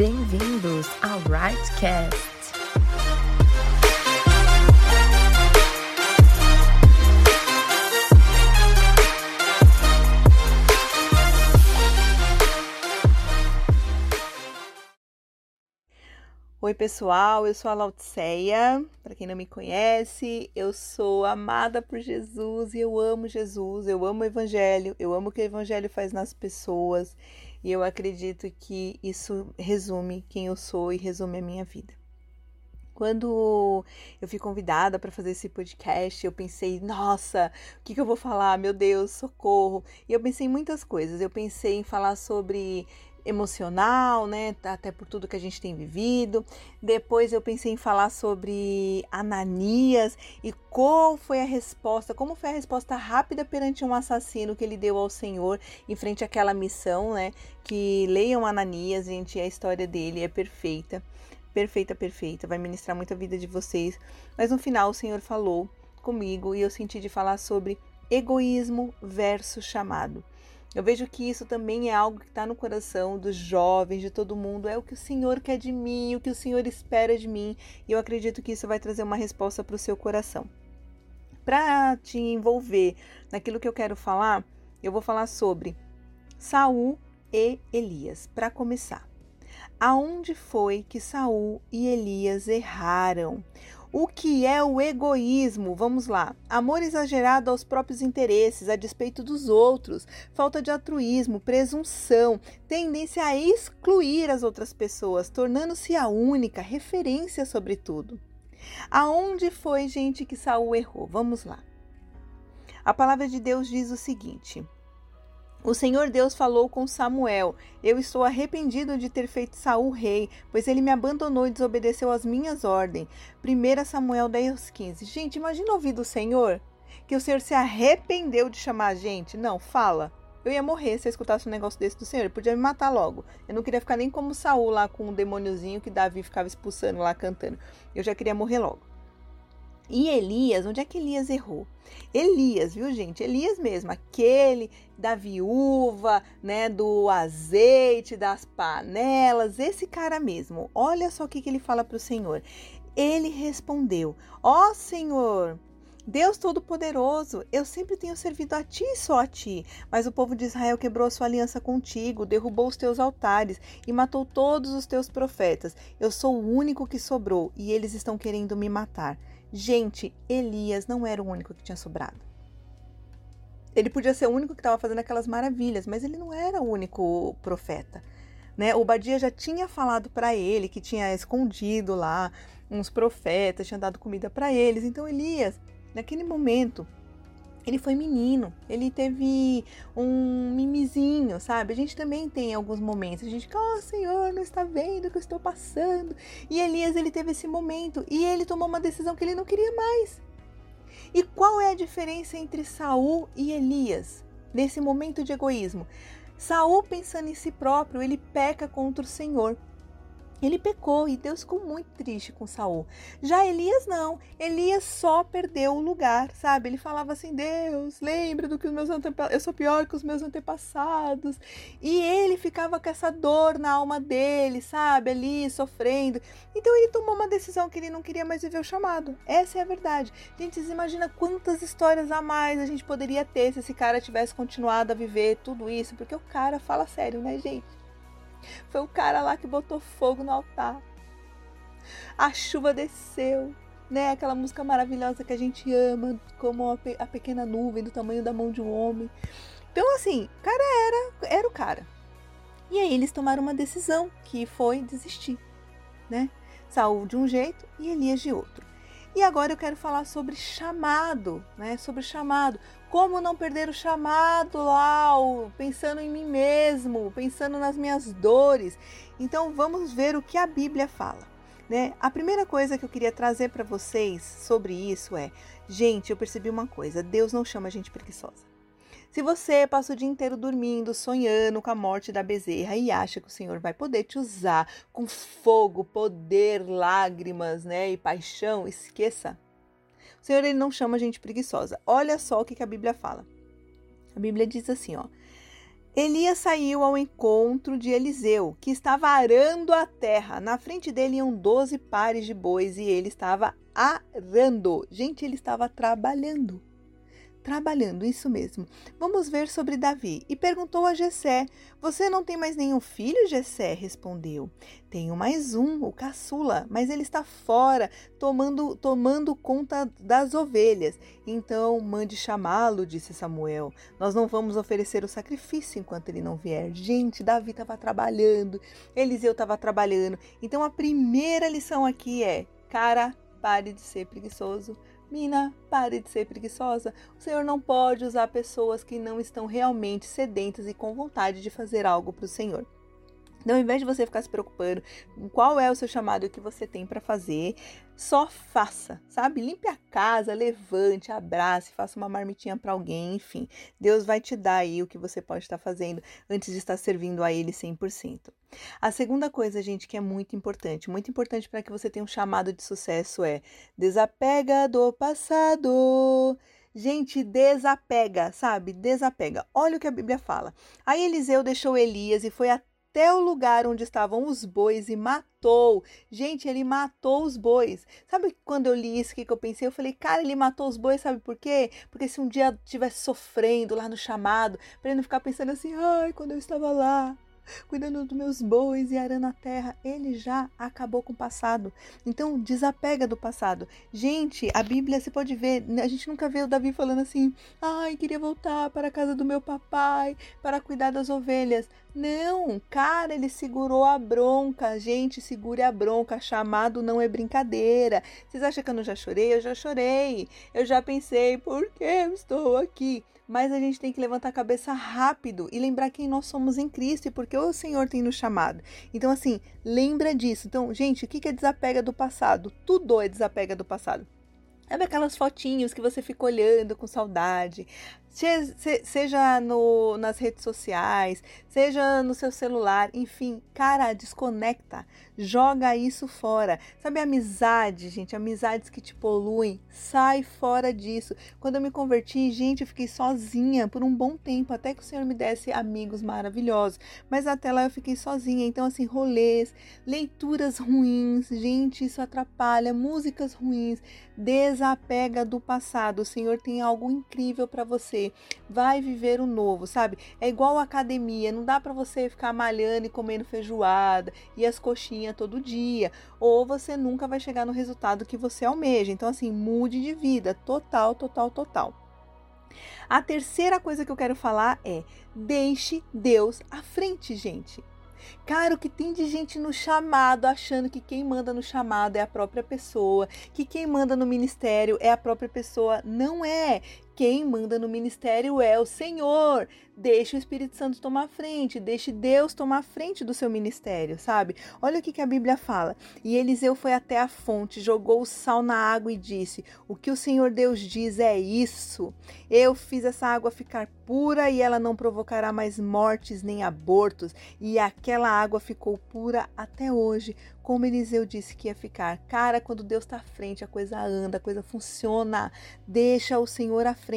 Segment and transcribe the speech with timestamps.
[0.00, 2.16] Bem-vindos ao Rightcast.
[16.62, 18.82] Oi, pessoal, eu sou a Lauticeia.
[19.02, 24.06] Para quem não me conhece, eu sou amada por Jesus e eu amo Jesus, eu
[24.06, 27.14] amo o Evangelho, eu amo o que o Evangelho faz nas pessoas
[27.62, 31.92] e eu acredito que isso resume quem eu sou e resume a minha vida.
[32.94, 33.82] Quando
[34.20, 38.16] eu fui convidada para fazer esse podcast, eu pensei, nossa, o que, que eu vou
[38.16, 38.58] falar?
[38.58, 39.82] Meu Deus, socorro!
[40.06, 41.18] E eu pensei em muitas coisas.
[41.18, 42.86] Eu pensei em falar sobre
[43.24, 44.54] emocional, né?
[44.62, 46.44] Até por tudo que a gente tem vivido.
[46.82, 52.52] Depois eu pensei em falar sobre Ananias e qual foi a resposta, como foi a
[52.52, 57.32] resposta rápida perante um assassino que ele deu ao Senhor em frente àquela missão, né?
[57.62, 61.02] Que leiam Ananias, gente, a história dele é perfeita.
[61.52, 62.46] Perfeita, perfeita.
[62.46, 63.98] Vai ministrar muito a vida de vocês.
[64.36, 65.68] Mas no final o Senhor falou
[66.02, 67.78] comigo e eu senti de falar sobre
[68.10, 70.24] egoísmo versus chamado.
[70.72, 74.36] Eu vejo que isso também é algo que está no coração dos jovens, de todo
[74.36, 74.68] mundo.
[74.68, 77.56] É o que o Senhor quer de mim, o que o Senhor espera de mim.
[77.88, 80.46] E eu acredito que isso vai trazer uma resposta para o seu coração.
[81.44, 82.94] Para te envolver
[83.32, 84.44] naquilo que eu quero falar,
[84.80, 85.76] eu vou falar sobre
[86.38, 86.96] Saul
[87.32, 88.28] e Elias.
[88.32, 89.08] Para começar,
[89.78, 93.42] aonde foi que Saul e Elias erraram?
[93.92, 95.74] O que é o egoísmo?
[95.74, 96.36] Vamos lá.
[96.48, 103.36] Amor exagerado aos próprios interesses, a despeito dos outros, falta de altruísmo, presunção, tendência a
[103.36, 108.20] excluir as outras pessoas, tornando-se a única referência sobre tudo.
[108.88, 111.08] Aonde foi, gente, que Saul errou?
[111.08, 111.58] Vamos lá.
[112.84, 114.64] A palavra de Deus diz o seguinte:
[115.62, 120.66] o Senhor Deus falou com Samuel: Eu estou arrependido de ter feito Saul rei, pois
[120.66, 123.06] ele me abandonou e desobedeceu às minhas ordens.
[123.44, 125.04] 1 Samuel 10:15.
[125.04, 126.60] Gente, imagina ouvir do Senhor
[127.06, 129.36] que o Senhor se arrependeu de chamar a gente.
[129.36, 130.10] Não, fala.
[130.42, 132.22] Eu ia morrer se eu escutasse um negócio desse do Senhor.
[132.22, 133.22] Ele podia me matar logo.
[133.46, 136.48] Eu não queria ficar nem como Saul lá com o um demôniozinho que Davi ficava
[136.48, 137.58] expulsando lá cantando.
[137.94, 138.89] Eu já queria morrer logo.
[139.90, 141.66] E Elias, onde é que Elias errou?
[142.14, 143.24] Elias, viu, gente?
[143.24, 150.70] Elias mesmo, aquele da viúva, né, do azeite, das panelas, esse cara mesmo.
[150.72, 152.40] Olha só o que, que ele fala para o Senhor.
[152.94, 155.58] Ele respondeu: Ó oh, Senhor,
[156.06, 159.64] Deus Todo-Poderoso, eu sempre tenho servido a ti e só a ti.
[159.90, 163.92] Mas o povo de Israel quebrou a sua aliança contigo, derrubou os teus altares e
[163.92, 165.74] matou todos os teus profetas.
[165.98, 169.18] Eu sou o único que sobrou e eles estão querendo me matar.
[169.52, 172.18] Gente, Elias não era o único que tinha sobrado.
[173.74, 176.68] Ele podia ser o único que estava fazendo aquelas maravilhas, mas ele não era o
[176.68, 178.02] único profeta.
[178.56, 178.74] Né?
[178.74, 182.32] O Badia já tinha falado para ele que tinha escondido lá
[182.70, 184.84] uns profetas, tinha dado comida para eles.
[184.84, 185.58] Então Elias,
[185.94, 186.86] naquele momento,
[187.66, 189.64] ele foi menino, ele teve
[189.96, 190.49] um
[190.90, 191.72] mimizinho, sabe?
[191.72, 195.10] A gente também tem alguns momentos, a gente fica, oh Senhor, não está vendo o
[195.10, 196.14] que eu estou passando.
[196.48, 199.72] E Elias, ele teve esse momento e ele tomou uma decisão que ele não queria
[199.74, 200.20] mais.
[201.14, 205.86] E qual é a diferença entre Saul e Elias nesse momento de egoísmo?
[206.36, 209.56] Saul pensando em si próprio, ele peca contra o Senhor.
[210.42, 212.86] Ele pecou e Deus ficou muito triste com Saul.
[213.22, 214.18] Já Elias não.
[214.38, 216.68] Elias só perdeu o lugar, sabe?
[216.68, 220.02] Ele falava assim: "Deus, lembra do que os meus antepassados, eu sou pior que os
[220.02, 221.38] meus antepassados".
[221.80, 225.10] E ele ficava com essa dor na alma dele, sabe?
[225.10, 226.20] Ali sofrendo.
[226.54, 229.16] Então ele tomou uma decisão que ele não queria mais viver o chamado.
[229.26, 230.12] Essa é a verdade.
[230.38, 234.34] Gente, vocês imaginam quantas histórias a mais a gente poderia ter se esse cara tivesse
[234.34, 237.79] continuado a viver tudo isso, porque o cara fala sério, né, gente?
[238.70, 240.80] Foi o cara lá que botou fogo no altar.
[242.16, 243.54] A chuva desceu,
[243.90, 244.10] né?
[244.10, 248.22] Aquela música maravilhosa que a gente ama, como a, pe a pequena nuvem do tamanho
[248.22, 249.10] da mão de um homem.
[249.72, 251.86] Então, assim, o cara era, era o cara.
[252.70, 255.38] E aí eles tomaram uma decisão, que foi desistir,
[256.08, 256.30] né?
[256.68, 258.69] Saul de um jeito e Elias de outro.
[259.14, 261.76] E agora eu quero falar sobre chamado, né?
[261.76, 262.60] Sobre chamado.
[262.88, 265.12] Como não perder o chamado lá,
[265.56, 268.78] pensando em mim mesmo, pensando nas minhas dores.
[269.18, 271.28] Então vamos ver o que a Bíblia fala.
[271.68, 271.92] Né?
[272.00, 275.30] A primeira coisa que eu queria trazer para vocês sobre isso é:
[275.68, 278.49] gente, eu percebi uma coisa, Deus não chama a gente preguiçosa.
[279.10, 283.20] Se você passa o dia inteiro dormindo, sonhando com a morte da bezerra e acha
[283.20, 289.36] que o Senhor vai poder te usar com fogo, poder, lágrimas, né, e paixão, esqueça.
[290.22, 291.80] O Senhor ele não chama a gente preguiçosa.
[291.84, 293.26] Olha só o que, que a Bíblia fala.
[294.14, 295.06] A Bíblia diz assim, ó:
[295.96, 300.40] Elias saiu ao encontro de Eliseu, que estava arando a terra.
[300.40, 304.86] Na frente dele iam doze pares de bois e ele estava arando.
[304.88, 306.62] Gente, ele estava trabalhando
[307.42, 308.66] trabalhando, isso mesmo.
[308.98, 310.22] Vamos ver sobre Davi.
[310.28, 311.46] E perguntou a Jessé:
[311.80, 313.28] Você não tem mais nenhum filho?
[313.28, 314.50] Jessé respondeu:
[314.88, 320.98] Tenho mais um, o caçula, mas ele está fora, tomando tomando conta das ovelhas.
[321.26, 323.72] Então mande chamá-lo, disse Samuel.
[323.98, 326.72] Nós não vamos oferecer o sacrifício enquanto ele não vier.
[326.74, 328.60] Gente, Davi estava trabalhando,
[328.94, 330.18] Eliseu estava trabalhando.
[330.42, 334.76] Então a primeira lição aqui é: cara, pare de ser preguiçoso
[335.10, 336.94] Mina, pare de ser preguiçosa.
[337.18, 341.50] O Senhor não pode usar pessoas que não estão realmente sedentas e com vontade de
[341.50, 342.64] fazer algo para o Senhor.
[343.40, 344.82] Então, ao invés de você ficar se preocupando
[345.14, 347.54] com qual é o seu chamado que você tem para fazer,
[347.96, 349.40] só faça, sabe?
[349.40, 353.46] Limpe a casa, levante, abrace, faça uma marmitinha para alguém, enfim.
[353.78, 357.22] Deus vai te dar aí o que você pode estar fazendo antes de estar servindo
[357.22, 358.32] a Ele 100%.
[358.80, 362.06] A segunda coisa, gente, que é muito importante, muito importante para que você tenha um
[362.06, 363.42] chamado de sucesso é
[363.76, 366.38] desapega do passado.
[366.74, 368.72] Gente, desapega, sabe?
[368.72, 369.44] Desapega.
[369.52, 370.54] Olha o que a Bíblia fala.
[370.86, 374.96] Aí Eliseu deixou Elias e foi até até o lugar onde estavam os bois e
[374.96, 375.84] matou.
[376.10, 377.86] Gente, ele matou os bois.
[378.08, 379.68] Sabe quando eu li isso, o que, que eu pensei?
[379.68, 381.70] Eu falei, cara, ele matou os bois, sabe por quê?
[381.88, 385.72] Porque se um dia estivesse sofrendo lá no chamado, para ele não ficar pensando assim,
[385.74, 387.16] ai, quando eu estava lá,
[387.68, 391.72] cuidando dos meus bois e arando a terra, ele já acabou com o passado.
[392.04, 393.68] Então, desapega do passado.
[393.92, 397.96] Gente, a Bíblia você pode ver, a gente nunca vê o Davi falando assim: "Ai,
[397.96, 401.68] queria voltar para a casa do meu papai para cuidar das ovelhas".
[401.94, 404.78] Não, cara, ele segurou a bronca.
[404.78, 406.20] Gente, segure a bronca.
[406.20, 408.02] Chamado não é brincadeira.
[408.28, 409.34] Vocês acham que eu não já chorei?
[409.34, 410.28] Eu já chorei.
[410.54, 413.04] Eu já pensei, por que eu estou aqui?
[413.30, 416.68] mas a gente tem que levantar a cabeça rápido e lembrar quem nós somos em
[416.68, 418.60] Cristo e porque o Senhor tem nos chamado.
[418.92, 420.48] Então, assim, lembra disso.
[420.48, 422.52] Então, gente, o que é desapega do passado?
[422.66, 424.04] Tudo é desapega do passado.
[424.70, 427.66] Sabe aquelas fotinhos que você fica olhando com saudade?
[428.10, 434.84] Seja no, nas redes sociais, seja no seu celular, enfim, cara, desconecta,
[435.16, 436.58] joga isso fora.
[436.82, 441.14] Sabe amizade, gente, amizades que te poluem, sai fora disso.
[441.38, 444.84] Quando eu me converti, gente, eu fiquei sozinha por um bom tempo, até que o
[444.84, 448.46] Senhor me desse amigos maravilhosos, mas até lá eu fiquei sozinha.
[448.46, 449.54] Então, assim, rolês,
[449.86, 453.80] leituras ruins, gente, isso atrapalha, músicas ruins,
[454.16, 456.00] desapega do passado.
[456.00, 458.12] O Senhor tem algo incrível para você você
[458.48, 459.98] vai viver o novo, sabe?
[460.20, 465.14] É igual academia, não dá para você ficar malhando e comendo feijoada e as coxinhas
[465.14, 468.90] todo dia, ou você nunca vai chegar no resultado que você almeja.
[468.90, 471.74] Então assim, mude de vida, total, total, total.
[472.88, 474.82] A terceira coisa que eu quero falar é:
[475.14, 477.62] deixe Deus à frente, gente.
[478.26, 482.00] Cara, o que tem de gente no chamado achando que quem manda no chamado é
[482.00, 485.82] a própria pessoa, que quem manda no ministério é a própria pessoa.
[485.84, 486.62] Não é.
[486.94, 489.48] Quem manda no ministério é o Senhor.
[489.76, 494.36] Deixe o Espírito Santo tomar frente, deixe Deus tomar frente do seu ministério, sabe?
[494.60, 495.74] Olha o que, que a Bíblia fala.
[496.04, 499.90] E Eliseu foi até a fonte, jogou o sal na água e disse: O que
[499.90, 501.94] o Senhor Deus diz é isso.
[502.30, 507.14] Eu fiz essa água ficar pura e ela não provocará mais mortes nem abortos.
[507.40, 510.14] E aquela água ficou pura até hoje
[510.50, 511.98] como Eliseu disse que ia ficar.
[512.08, 515.30] Cara, quando Deus está à frente, a coisa anda, a coisa funciona.
[515.64, 516.89] Deixa o Senhor à frente.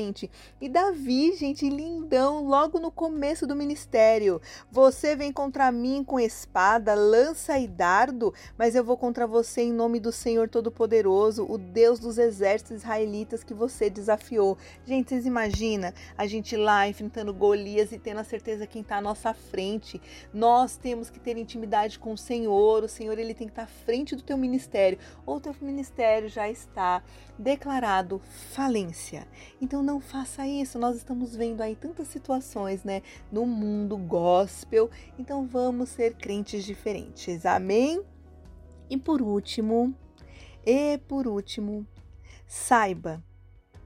[0.62, 4.42] E Davi, gente, lindão, logo no começo do ministério.
[4.72, 9.74] Você vem contra mim com espada, lança e dardo, mas eu vou contra você em
[9.74, 14.58] nome do Senhor Todo-Poderoso, o Deus dos exércitos israelitas que você desafiou.
[14.86, 19.02] Gente, vocês imaginam a gente lá enfrentando Golias e tendo a certeza quem está à
[19.02, 20.02] nossa frente.
[20.34, 22.84] Nós temos que ter intimidade com o Senhor.
[22.84, 26.50] O Senhor, ele tem que estar à frente do teu ministério, ou teu ministério já
[26.50, 27.04] está
[27.38, 28.22] declarado
[28.52, 29.28] falência.
[29.62, 30.78] Então não faça isso.
[30.78, 33.02] Nós estamos vendo aí tantas situações, né,
[33.32, 34.90] no mundo gospel.
[35.18, 37.46] Então vamos ser crentes diferentes.
[37.46, 38.04] Amém?
[38.90, 39.96] E por último,
[40.66, 41.88] e por último,
[42.46, 43.24] saiba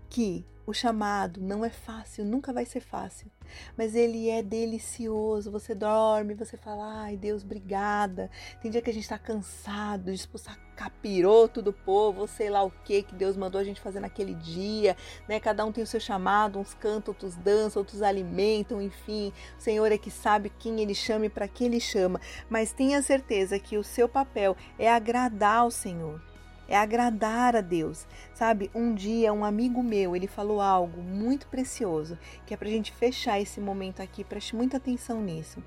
[0.10, 3.32] que o chamado não é fácil, nunca vai ser fácil,
[3.78, 5.50] mas ele é delicioso.
[5.50, 8.30] Você dorme, você fala, ai Deus, obrigada.
[8.62, 12.70] Tem dia que a gente está cansado de expulsar capiroto do povo, sei lá o
[12.70, 14.96] que que Deus mandou a gente fazer naquele dia,
[15.28, 15.40] né?
[15.40, 19.32] Cada um tem o seu chamado, uns cantam, outros dançam, outros alimentam, enfim.
[19.58, 22.20] O Senhor é que sabe quem ele chama e para que ele chama,
[22.50, 26.22] mas tenha certeza que o seu papel é agradar ao Senhor
[26.68, 28.08] é agradar a Deus.
[28.34, 32.92] Sabe, um dia um amigo meu, ele falou algo muito precioso, que é pra gente
[32.92, 35.64] fechar esse momento aqui, preste muita atenção nisso.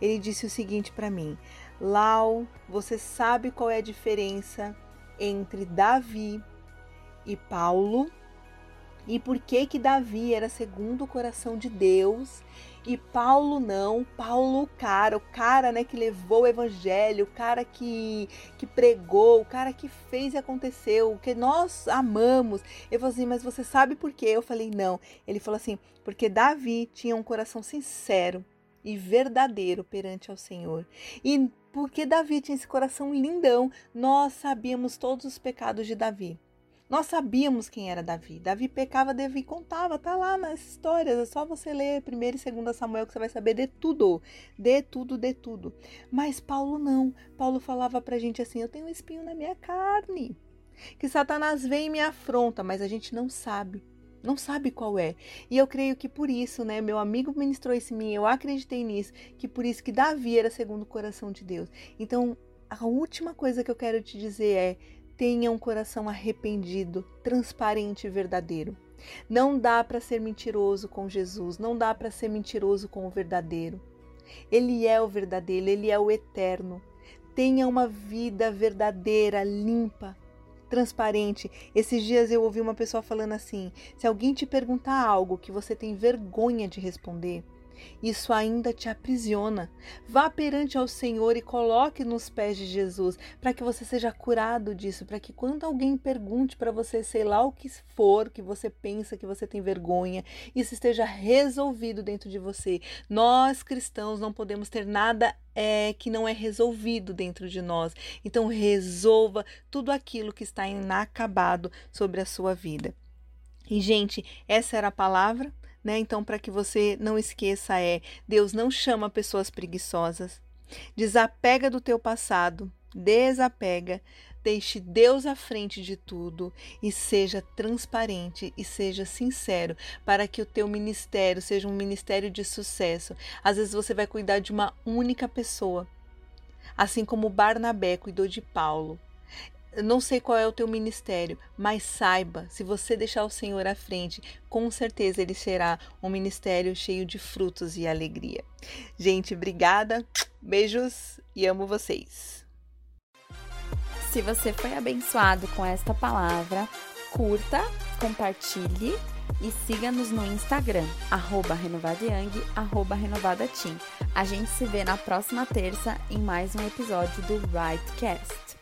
[0.00, 1.36] Ele disse o seguinte para mim:
[1.80, 4.76] "Lau, você sabe qual é a diferença
[5.18, 6.42] entre Davi
[7.24, 8.10] e Paulo?"
[9.06, 12.42] E por que que Davi era segundo o coração de Deus
[12.86, 14.04] e Paulo não?
[14.16, 18.28] Paulo, cara, o cara, né, que levou o evangelho, o cara que
[18.58, 22.62] que pregou, o cara que fez e aconteceu, o que nós amamos.
[22.90, 24.26] Eu falei assim, mas você sabe por quê?
[24.26, 25.00] Eu falei, não.
[25.26, 28.44] Ele falou assim, porque Davi tinha um coração sincero
[28.84, 30.86] e verdadeiro perante ao Senhor.
[31.24, 36.38] E porque Davi tinha esse coração lindão, nós sabíamos todos os pecados de Davi.
[36.92, 38.38] Nós sabíamos quem era Davi.
[38.38, 41.18] Davi pecava, Davi contava, tá lá nas histórias.
[41.18, 44.20] É só você ler 1 e 2 Samuel que você vai saber de tudo.
[44.58, 45.72] De tudo, de tudo.
[46.10, 47.14] Mas Paulo não.
[47.38, 50.36] Paulo falava pra gente assim: eu tenho um espinho na minha carne.
[50.98, 53.82] Que Satanás vem e me afronta, mas a gente não sabe.
[54.22, 55.14] Não sabe qual é.
[55.50, 56.82] E eu creio que por isso, né?
[56.82, 60.50] Meu amigo ministrou isso em mim, eu acreditei nisso, que por isso que Davi era
[60.50, 61.70] segundo o coração de Deus.
[61.98, 62.36] Então,
[62.68, 64.76] a última coisa que eu quero te dizer é:
[65.22, 68.76] tenha um coração arrependido, transparente e verdadeiro.
[69.30, 73.80] Não dá para ser mentiroso com Jesus, não dá para ser mentiroso com o verdadeiro.
[74.50, 76.82] Ele é o verdadeiro, ele é o eterno.
[77.36, 80.16] Tenha uma vida verdadeira, limpa,
[80.68, 81.48] transparente.
[81.72, 85.76] Esses dias eu ouvi uma pessoa falando assim: se alguém te perguntar algo que você
[85.76, 87.44] tem vergonha de responder,
[88.02, 89.70] isso ainda te aprisiona.
[90.08, 94.74] Vá perante ao Senhor e coloque nos pés de Jesus, para que você seja curado
[94.74, 98.70] disso, para que quando alguém pergunte para você, sei lá o que for, que você
[98.70, 100.24] pensa que você tem vergonha,
[100.54, 102.80] isso esteja resolvido dentro de você.
[103.08, 107.94] Nós cristãos não podemos ter nada é, que não é resolvido dentro de nós.
[108.24, 112.94] Então resolva tudo aquilo que está inacabado sobre a sua vida.
[113.70, 115.52] E gente, essa era a palavra
[115.82, 115.98] né?
[115.98, 120.40] Então, para que você não esqueça, é: Deus não chama pessoas preguiçosas.
[120.96, 124.00] Desapega do teu passado, desapega,
[124.42, 130.46] deixe Deus à frente de tudo e seja transparente e seja sincero para que o
[130.46, 133.14] teu ministério seja um ministério de sucesso.
[133.44, 135.86] Às vezes você vai cuidar de uma única pessoa,
[136.76, 138.98] assim como Barnabé cuidou de Paulo
[139.80, 143.74] não sei qual é o teu ministério, mas saiba, se você deixar o Senhor à
[143.74, 148.44] frente, com certeza ele será um ministério cheio de frutos e alegria.
[148.98, 150.06] Gente, obrigada,
[150.40, 152.44] beijos e amo vocês.
[154.10, 156.68] Se você foi abençoado com esta palavra,
[157.12, 157.62] curta,
[157.98, 158.94] compartilhe
[159.40, 162.96] e siga-nos no Instagram, arroba renovadayang, arroba.
[164.14, 168.61] A gente se vê na próxima terça em mais um episódio do Rightcast.